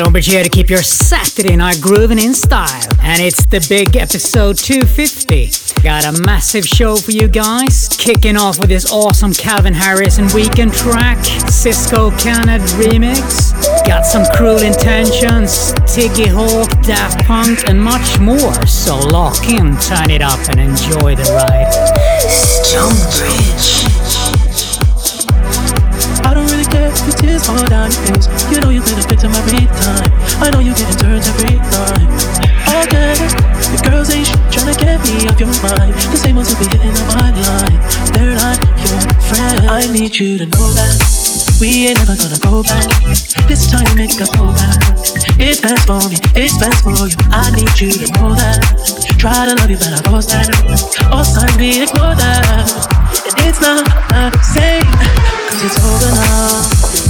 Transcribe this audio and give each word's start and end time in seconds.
Stonebridge 0.00 0.28
here 0.28 0.42
to 0.42 0.48
keep 0.48 0.70
your 0.70 0.82
Saturday 0.82 1.54
night 1.56 1.78
grooving 1.78 2.18
in 2.18 2.32
style. 2.32 2.88
And 3.02 3.20
it's 3.20 3.44
the 3.44 3.62
big 3.68 3.98
episode 3.98 4.56
250. 4.56 5.82
Got 5.82 6.06
a 6.06 6.22
massive 6.22 6.64
show 6.64 6.96
for 6.96 7.10
you 7.10 7.28
guys. 7.28 7.86
Kicking 7.98 8.34
off 8.34 8.58
with 8.58 8.70
this 8.70 8.90
awesome 8.90 9.34
Calvin 9.34 9.74
Harris 9.74 10.16
and 10.16 10.30
Weeknd 10.30 10.74
track, 10.74 11.18
Cisco 11.50 12.10
Khaled 12.12 12.62
remix. 12.80 13.52
Got 13.86 14.06
some 14.06 14.24
cruel 14.34 14.62
intentions, 14.62 15.74
Tiggy 15.84 16.28
Hawk, 16.28 16.70
Daft 16.82 17.26
Punk, 17.26 17.68
and 17.68 17.78
much 17.78 18.18
more. 18.18 18.66
So 18.66 18.96
lock 18.96 19.50
in, 19.50 19.76
turn 19.76 20.08
it 20.08 20.22
up, 20.22 20.40
and 20.48 20.58
enjoy 20.58 21.14
the 21.14 21.30
ride. 21.36 21.70
Stonebridge. 22.30 23.79
Tears 27.30 27.46
fall 27.46 27.64
down 27.68 27.90
your 27.90 28.02
face. 28.10 28.26
You 28.50 28.60
know 28.60 28.70
you 28.70 28.82
get 28.82 28.98
a 28.98 29.06
victim 29.06 29.30
every 29.32 29.66
time. 29.66 30.10
I 30.42 30.50
know 30.50 30.58
you 30.58 30.74
get 30.74 30.90
in 30.90 30.96
turns 30.98 31.26
every 31.30 31.56
time. 31.70 32.08
Okay, 32.82 33.14
the 33.70 33.78
girls 33.86 34.10
ain't 34.10 34.26
shit 34.26 34.40
trying 34.50 34.74
to 34.74 34.76
get 34.78 34.98
me 35.06 35.30
off 35.30 35.38
your 35.38 35.50
mind. 35.62 35.94
The 36.10 36.18
same 36.18 36.36
ones 36.36 36.50
who 36.50 36.58
be 36.58 36.66
hitting 36.74 36.90
on 36.90 37.06
my 37.14 37.30
line. 37.30 37.78
They're 38.14 38.34
not 38.34 38.58
your 38.82 38.98
friend. 39.30 39.70
I 39.70 39.86
need 39.92 40.18
you 40.18 40.38
to 40.38 40.46
know 40.46 40.68
that 40.74 40.98
we 41.60 41.86
ain't 41.86 41.98
never 42.02 42.16
gonna 42.18 42.40
go 42.42 42.62
back. 42.66 42.88
This 43.46 43.70
time 43.70 43.86
you 43.86 43.94
make 43.94 44.18
us 44.18 44.30
go 44.34 44.50
back. 44.50 44.80
It's 45.38 45.60
best 45.60 45.86
for 45.86 46.02
me, 46.10 46.18
it's 46.34 46.58
best 46.58 46.82
for 46.82 47.06
you. 47.06 47.16
I 47.30 47.50
need 47.54 47.74
you 47.78 47.90
to 47.94 48.06
know 48.18 48.34
that. 48.34 48.58
Try 49.18 49.46
to 49.46 49.54
love 49.54 49.70
you, 49.70 49.78
but 49.78 49.94
I 49.94 50.00
force 50.10 50.26
that. 50.34 50.50
All 51.12 51.24
signs 51.24 51.56
we 51.56 51.82
ignore 51.82 52.14
that. 52.18 52.66
And 53.26 53.46
it's 53.46 53.60
not 53.60 53.86
the 54.10 54.42
same. 54.42 54.82
Cause 55.50 55.62
it's 55.64 55.78
over 55.78 56.10
now. 56.14 57.09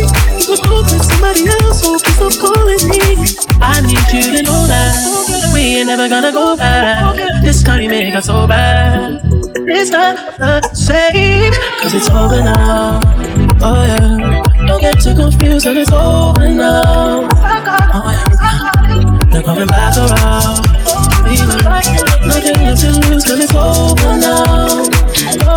somebody 1.21 1.47
else, 1.47 1.81
so 1.81 1.97
please 1.99 2.15
stop 2.15 2.33
calling 2.41 2.89
me. 2.89 2.99
I 3.61 3.81
need 3.81 4.09
you 4.11 4.37
to 4.37 4.43
know 4.43 4.65
that 4.67 5.51
we 5.53 5.77
ain't 5.77 5.87
never 5.87 6.09
gonna 6.09 6.31
go 6.31 6.57
back. 6.57 7.15
This 7.43 7.63
time 7.63 7.81
you 7.81 7.89
make 7.89 8.15
us 8.15 8.25
so 8.25 8.47
bad. 8.47 9.21
It's 9.55 9.91
not 9.91 10.37
the 10.37 10.61
same, 10.73 11.53
cause 11.81 11.93
it's 11.93 12.09
over 12.09 12.41
now. 12.41 12.99
Oh 13.61 13.85
yeah. 13.85 14.43
Don't 14.65 14.81
get 14.81 14.99
too 14.99 15.15
confused, 15.15 15.67
and 15.67 15.77
it's 15.77 15.91
over 15.91 16.49
now. 16.49 17.29
Oh 17.93 18.09
yeah. 18.09 19.29
They're 19.31 19.43
coming 19.43 19.67
back 19.67 19.97
around. 19.97 20.65
Nothing 22.25 22.57
left 22.65 22.81
to 22.81 22.91
lose, 23.07 23.23
cause 23.23 23.39
it's 23.39 23.53
over 23.53 24.17
now. 24.17 25.50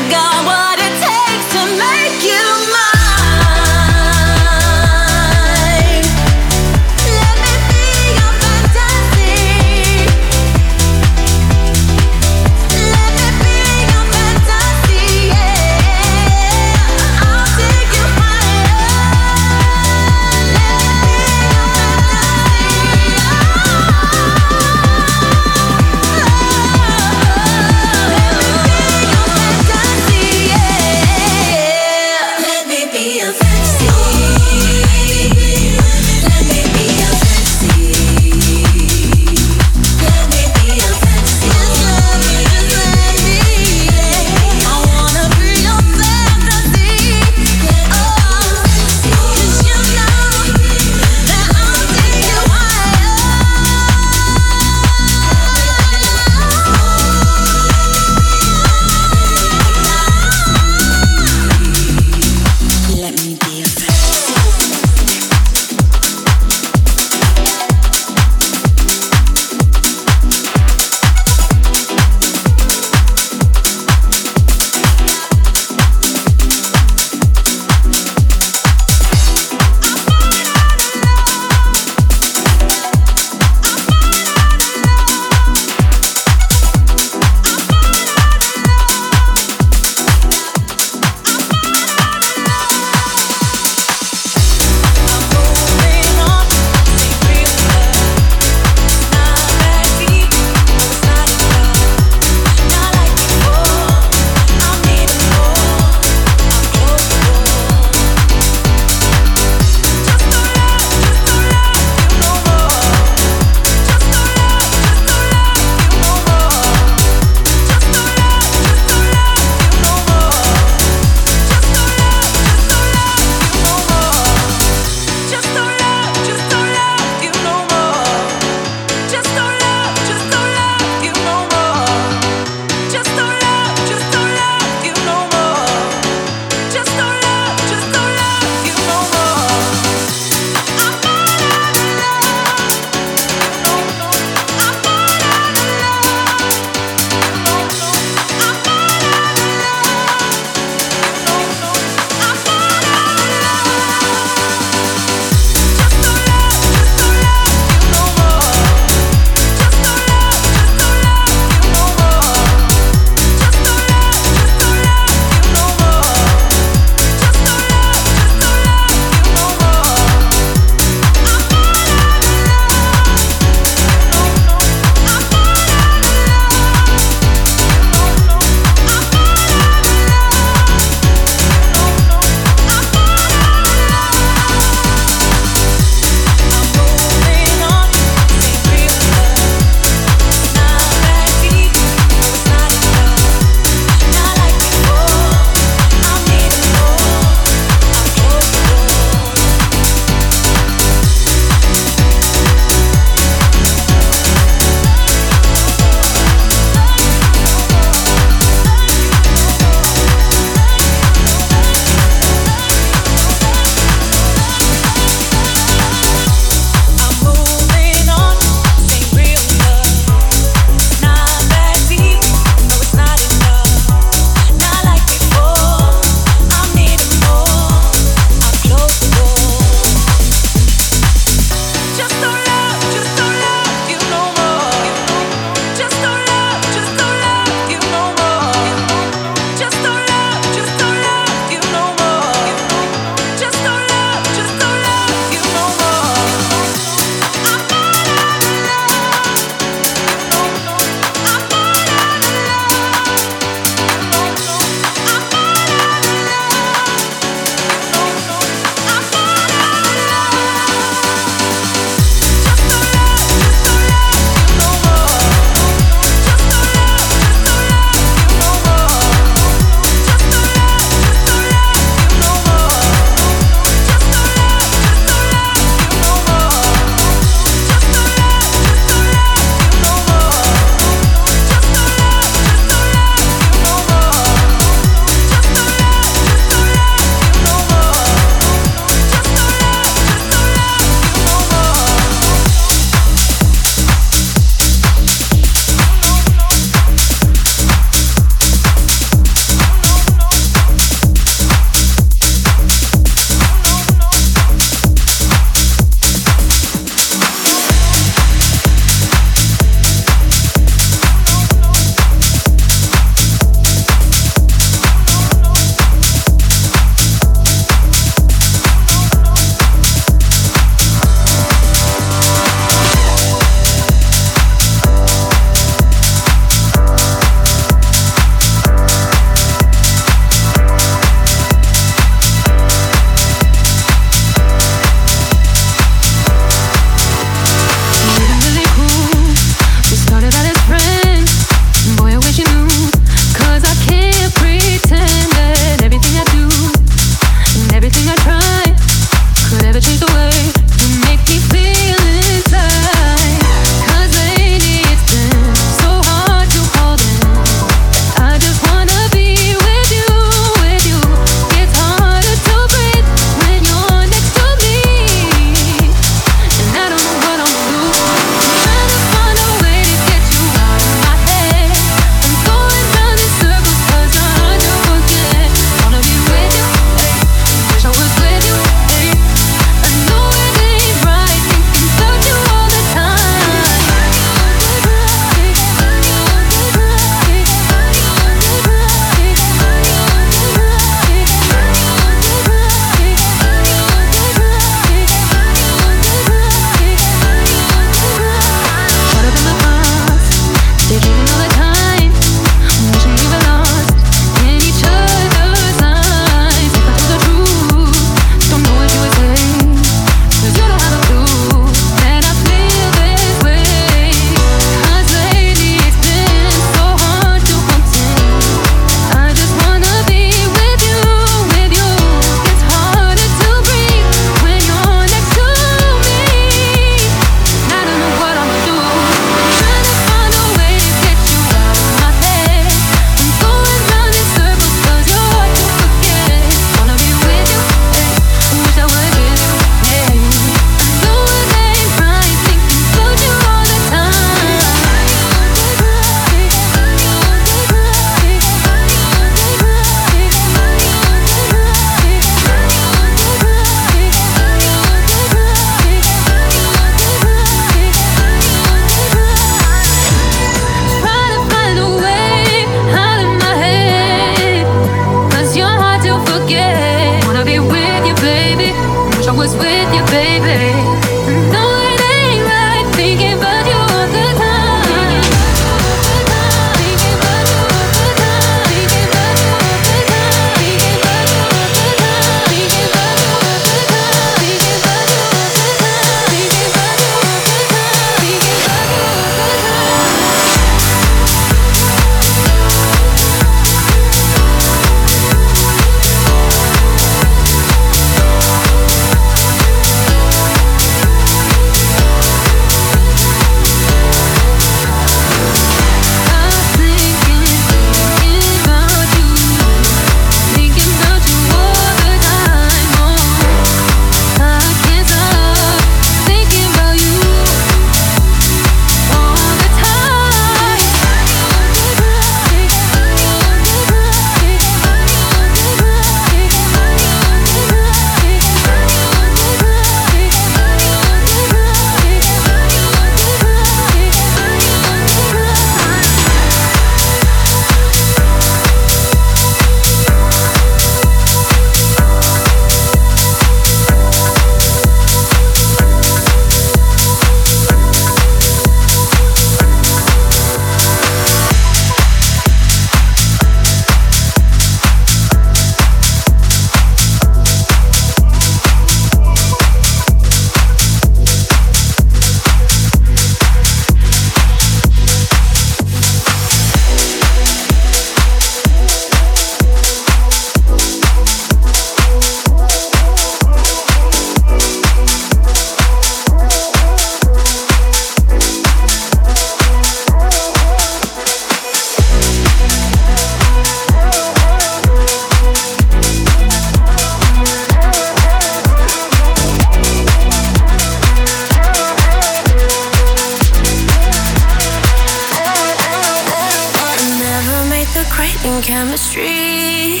Craving 598.26 598.62
chemistry. 598.62 600.00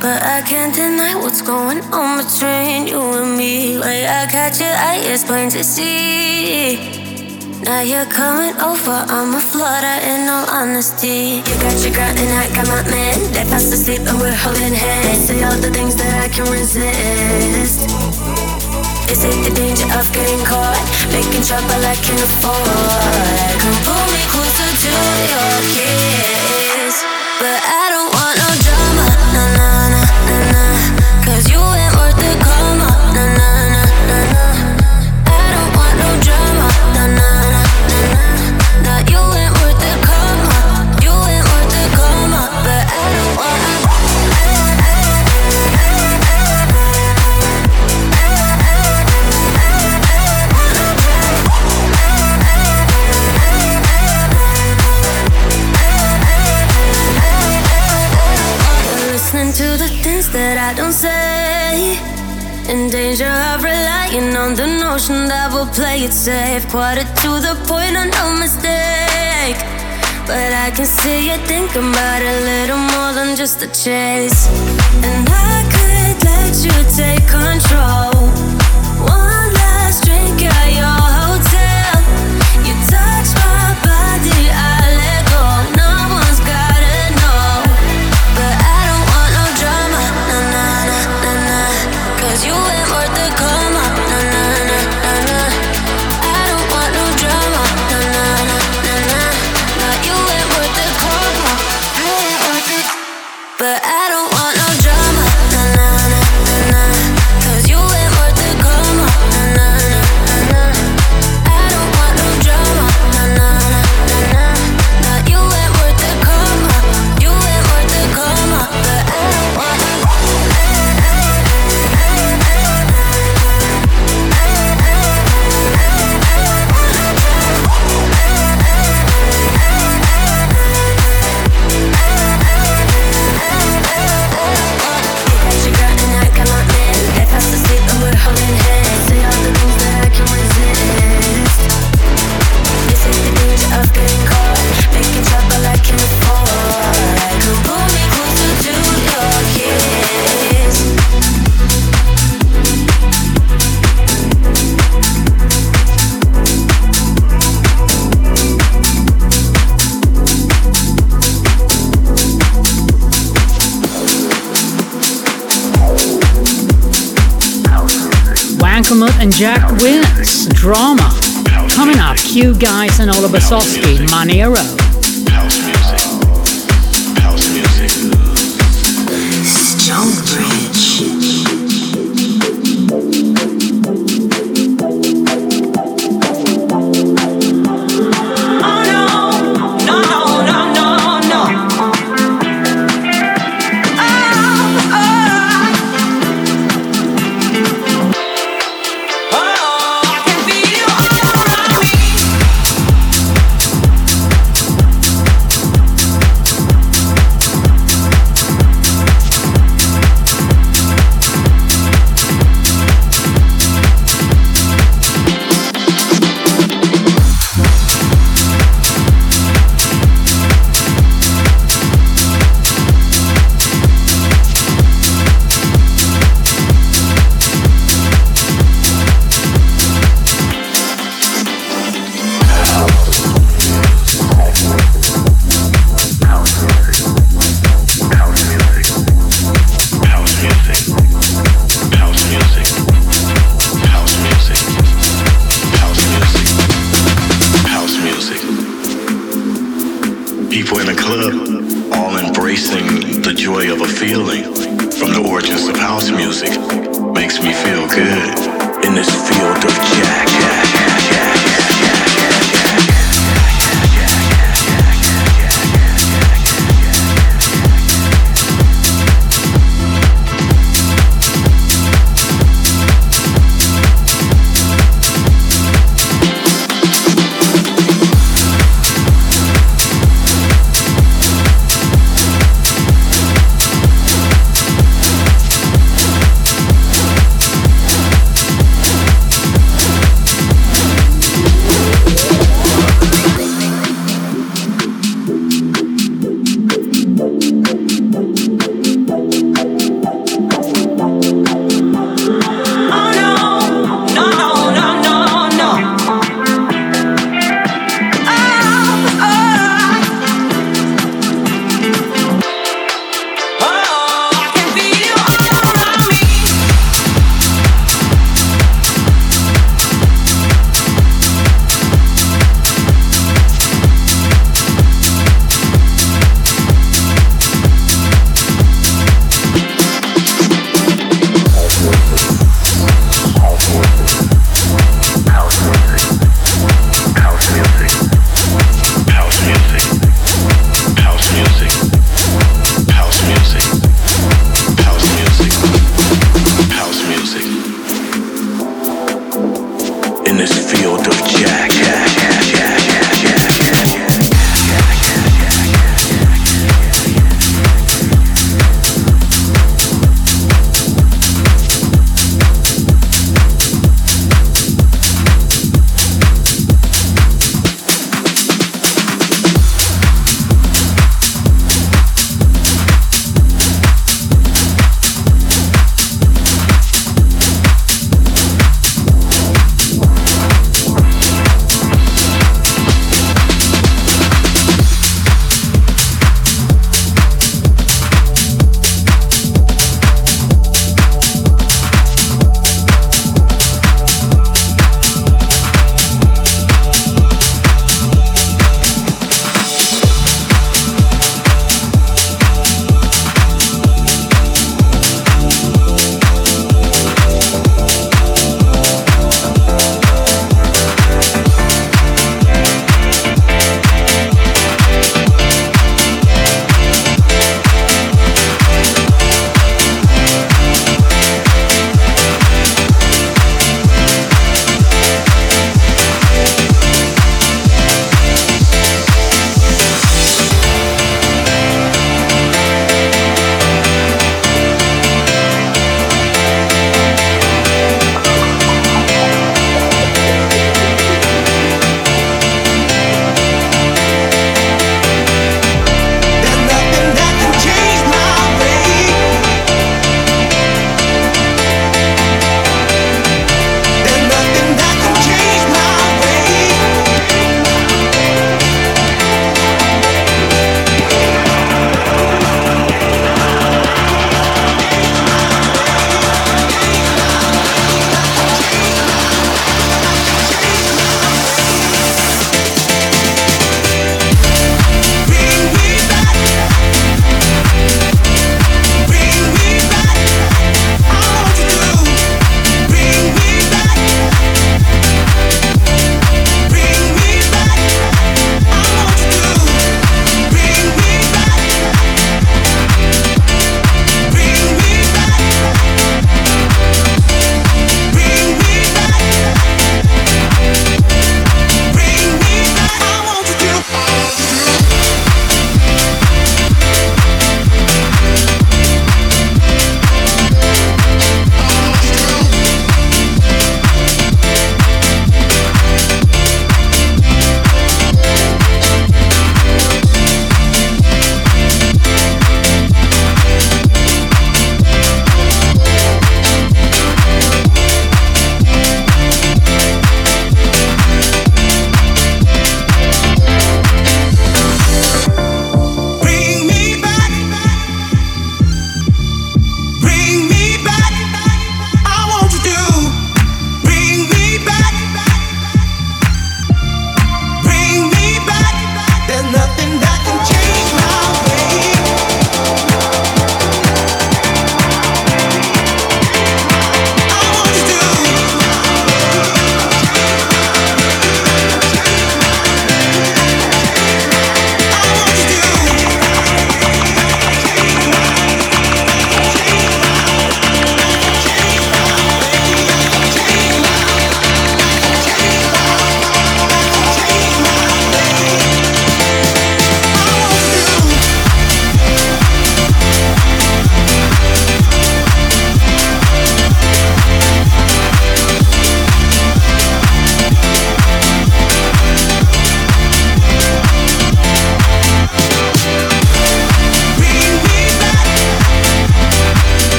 But 0.00 0.22
I 0.22 0.42
can't 0.42 0.74
deny 0.74 1.14
what's 1.16 1.42
going 1.42 1.80
on 1.92 2.22
between 2.22 2.86
you 2.86 3.00
and 3.00 3.36
me. 3.36 3.78
Like 3.78 4.04
I 4.04 4.26
catch 4.30 4.60
your 4.60 4.68
eye, 4.68 5.00
it's 5.02 5.24
plain 5.24 5.48
to 5.50 5.64
see. 5.64 6.78
Now 7.64 7.80
you're 7.80 8.06
coming 8.06 8.54
over, 8.60 8.98
I'm 9.08 9.34
a 9.34 9.40
flutter 9.40 9.98
in 10.06 10.28
all 10.28 10.46
honesty. 10.50 11.42
You 11.42 11.54
got 11.64 11.74
your 11.82 11.94
girl 11.94 12.14
and 12.14 12.32
I 12.42 12.46
got 12.54 12.68
my 12.68 12.82
man. 12.90 13.18
They 13.32 13.44
fast 13.50 13.72
asleep 13.72 14.02
and 14.06 14.18
we're 14.20 14.34
holding 14.34 14.74
hands. 14.74 15.26
Say 15.26 15.42
all 15.42 15.58
the 15.58 15.70
things 15.70 15.96
that 15.96 16.12
I 16.22 16.28
can 16.28 16.46
resist. 16.52 17.80
Is 19.10 19.24
it 19.24 19.38
the 19.42 19.52
danger 19.54 19.88
of 19.98 20.06
getting 20.12 20.44
caught? 20.44 20.78
Making 21.10 21.42
trouble 21.42 21.82
I 21.82 21.96
can 22.04 22.18
afford. 22.20 22.66
Come 23.62 23.78
pull 23.82 24.06
me 24.14 24.22
closer 24.30 24.70
to 24.82 24.90
your 25.32 25.54
kiss. 25.74 26.25
But 27.38 27.60
I 27.62 27.85
I 60.68 60.74
don't 60.74 60.92
say. 60.92 61.96
In 62.68 62.90
danger 62.90 63.30
of 63.54 63.62
relying 63.62 64.34
on 64.34 64.56
the 64.56 64.66
notion 64.66 65.28
that 65.28 65.52
we'll 65.52 65.70
play 65.70 65.98
it 66.02 66.12
safe. 66.12 66.66
Quarter 66.68 67.06
to 67.22 67.30
the 67.46 67.54
point 67.70 67.94
of 67.94 68.06
no 68.18 68.34
mistake. 68.34 69.58
But 70.26 70.50
I 70.66 70.72
can 70.74 70.84
see 70.84 71.30
you 71.30 71.38
thinking 71.46 71.86
about 71.92 72.20
a 72.20 72.36
little 72.50 72.82
more 72.92 73.12
than 73.14 73.36
just 73.36 73.62
a 73.62 73.68
chase. 73.68 74.48
And 75.06 75.28
I 75.30 75.56
could 75.70 76.18
let 76.26 76.54
you 76.66 76.76
take 76.98 77.24
control. 77.30 78.55
But 103.66 103.84
I 103.84 103.95
and 169.26 169.34
Jack 169.34 169.68
Wins, 169.82 170.46
Drama. 170.54 171.10
Coming 171.70 171.98
up, 171.98 172.16
Q 172.16 172.54
Guys 172.54 173.00
and 173.00 173.10
Oliver 173.10 173.38
Sosky, 173.38 173.98
Manero. 174.06 174.85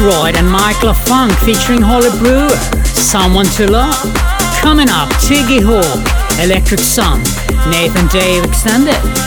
Boothroyd 0.00 0.36
and 0.36 0.50
Michael 0.50 0.94
Funk 0.94 1.30
featuring 1.40 1.82
Holly 1.82 2.08
Brewer. 2.18 2.48
Someone 2.86 3.44
to 3.56 3.70
Love. 3.70 4.14
Coming 4.60 4.88
up, 4.88 5.10
Tiggy 5.20 5.60
Hawk, 5.60 5.84
Electric 6.40 6.80
Sun, 6.80 7.20
Nathan 7.70 8.06
Dawe 8.08 8.42
Extended. 8.42 9.19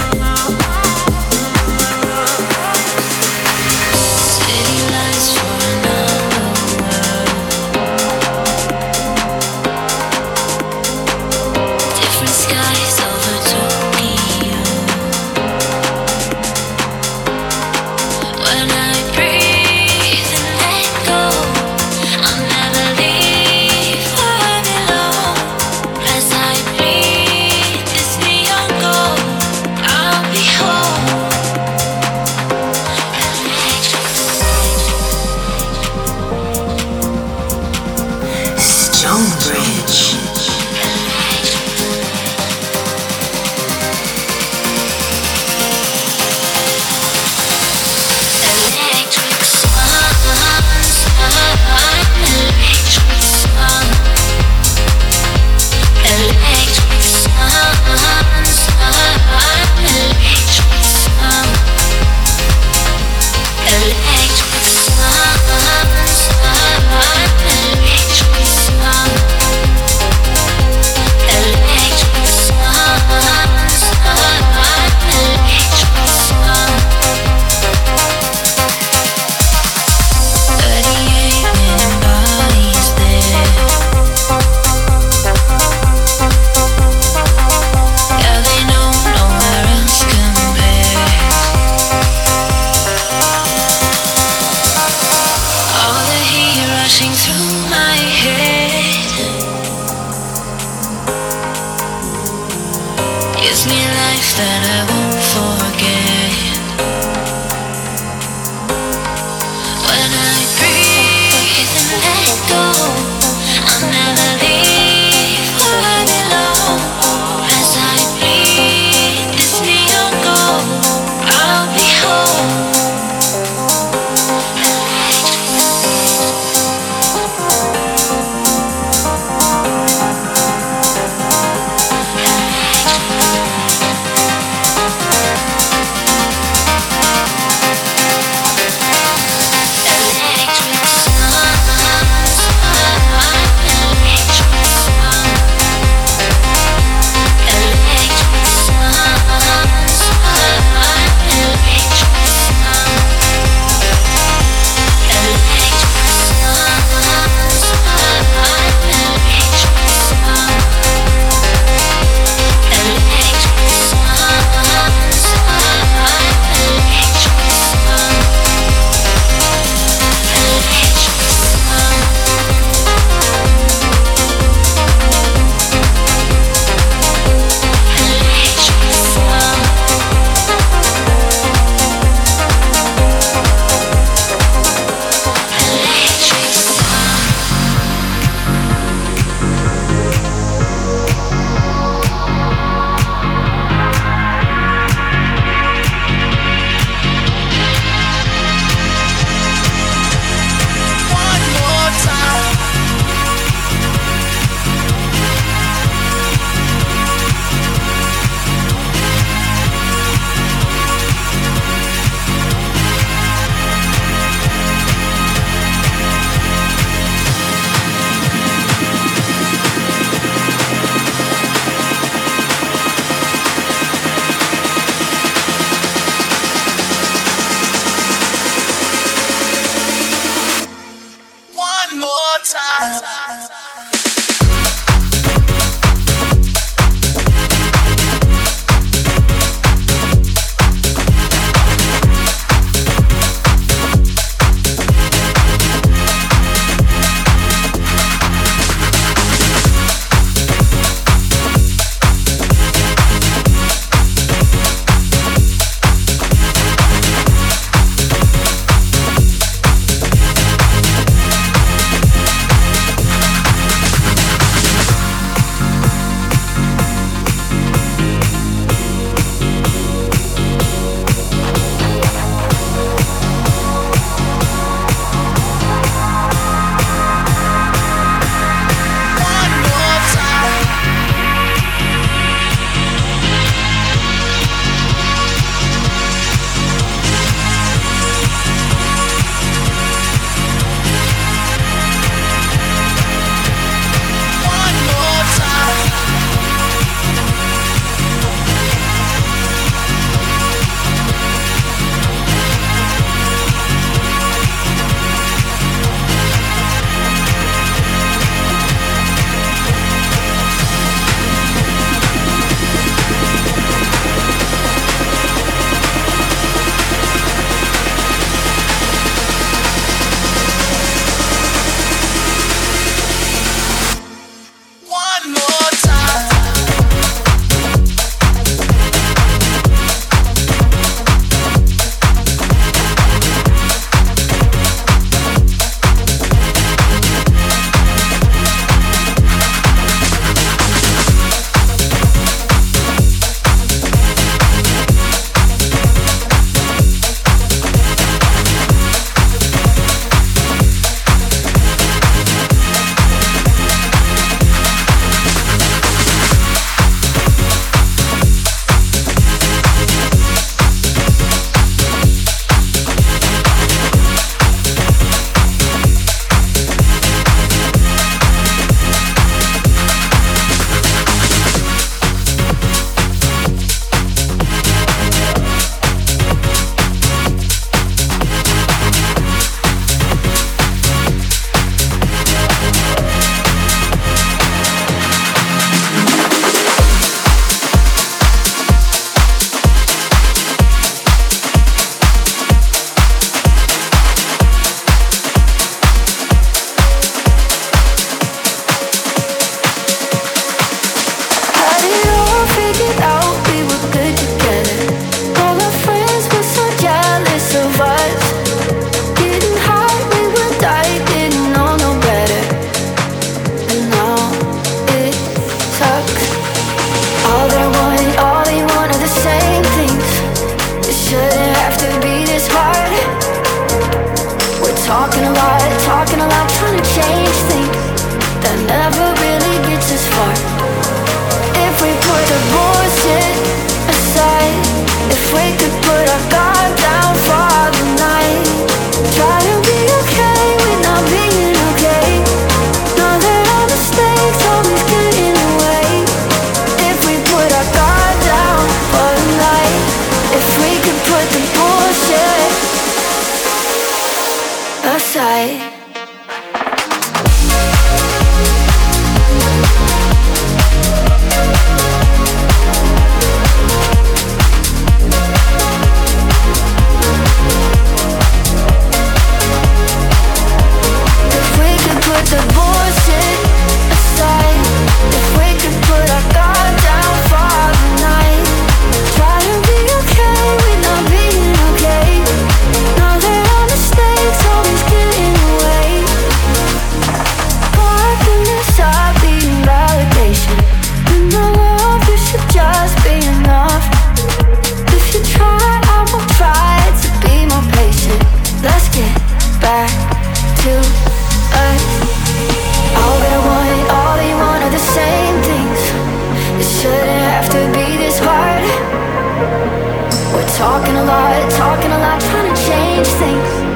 walking 511.84 511.98
a 511.98 512.00
lot, 512.00 512.22
trying 512.22 512.56
to 512.56 512.62
change 512.62 513.08
things. 513.08 513.73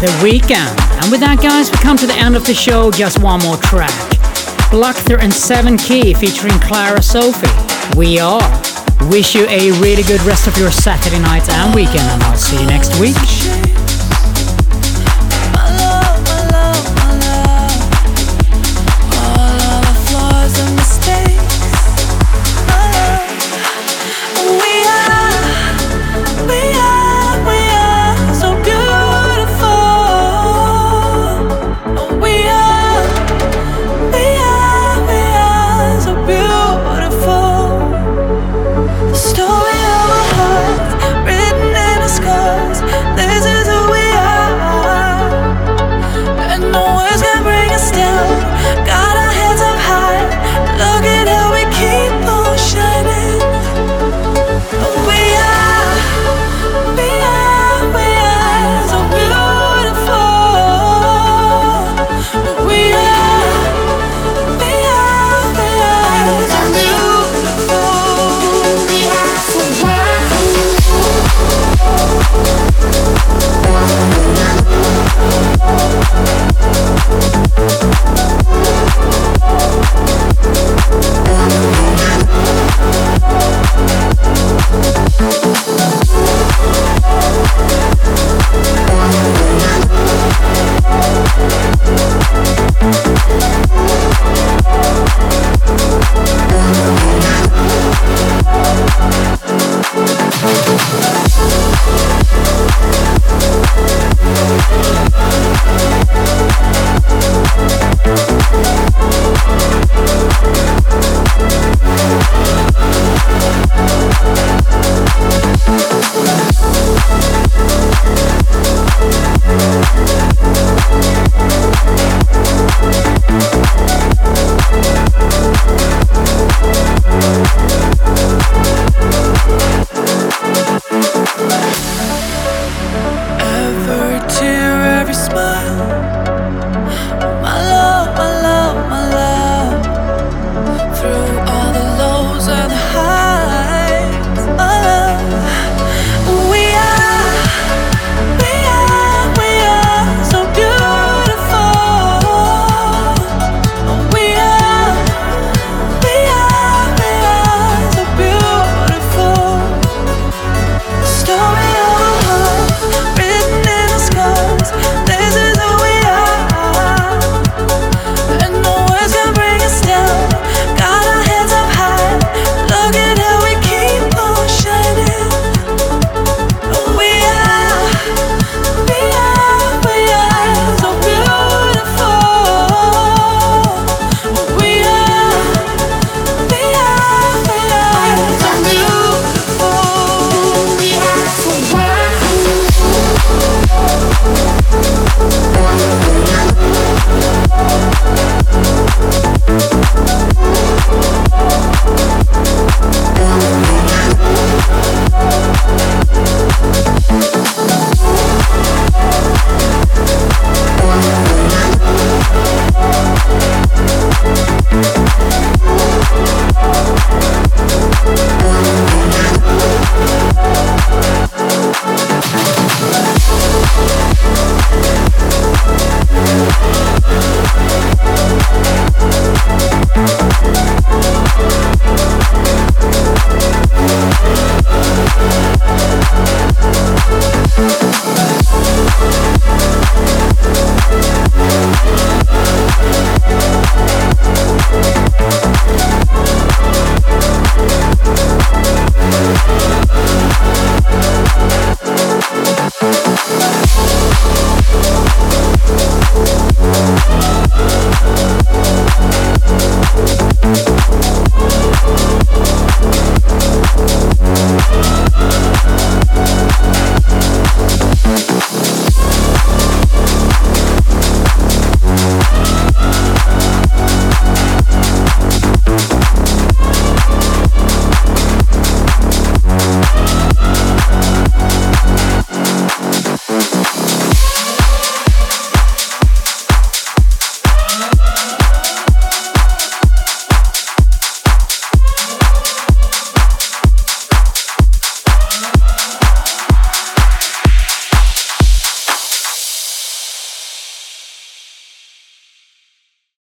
The 0.00 0.08
Weeknd. 0.22 1.02
And 1.02 1.10
with 1.10 1.20
that, 1.20 1.40
guys, 1.42 1.70
we 1.70 1.78
come 1.78 1.96
to 1.96 2.06
the 2.06 2.12
end 2.14 2.36
of 2.36 2.44
the 2.44 2.52
show. 2.52 2.90
Just 2.90 3.22
one 3.22 3.40
more 3.40 3.56
track. 3.56 3.96
Bluchter 4.68 5.18
and 5.18 5.32
Seven 5.32 5.78
Key 5.78 6.12
featuring 6.12 6.52
Clara 6.60 7.00
Sophie. 7.00 7.48
We 7.96 8.18
are. 8.18 8.44
Wish 9.08 9.34
you 9.34 9.46
a 9.48 9.72
really 9.80 10.02
good 10.02 10.20
rest 10.22 10.46
of 10.46 10.56
your 10.58 10.70
Saturday 10.70 11.18
night 11.20 11.48
and 11.48 11.74
weekend, 11.74 12.00
and 12.12 12.22
I'll 12.24 12.36
see 12.36 12.60
you 12.60 12.66
next 12.66 13.00
week. 13.00 13.16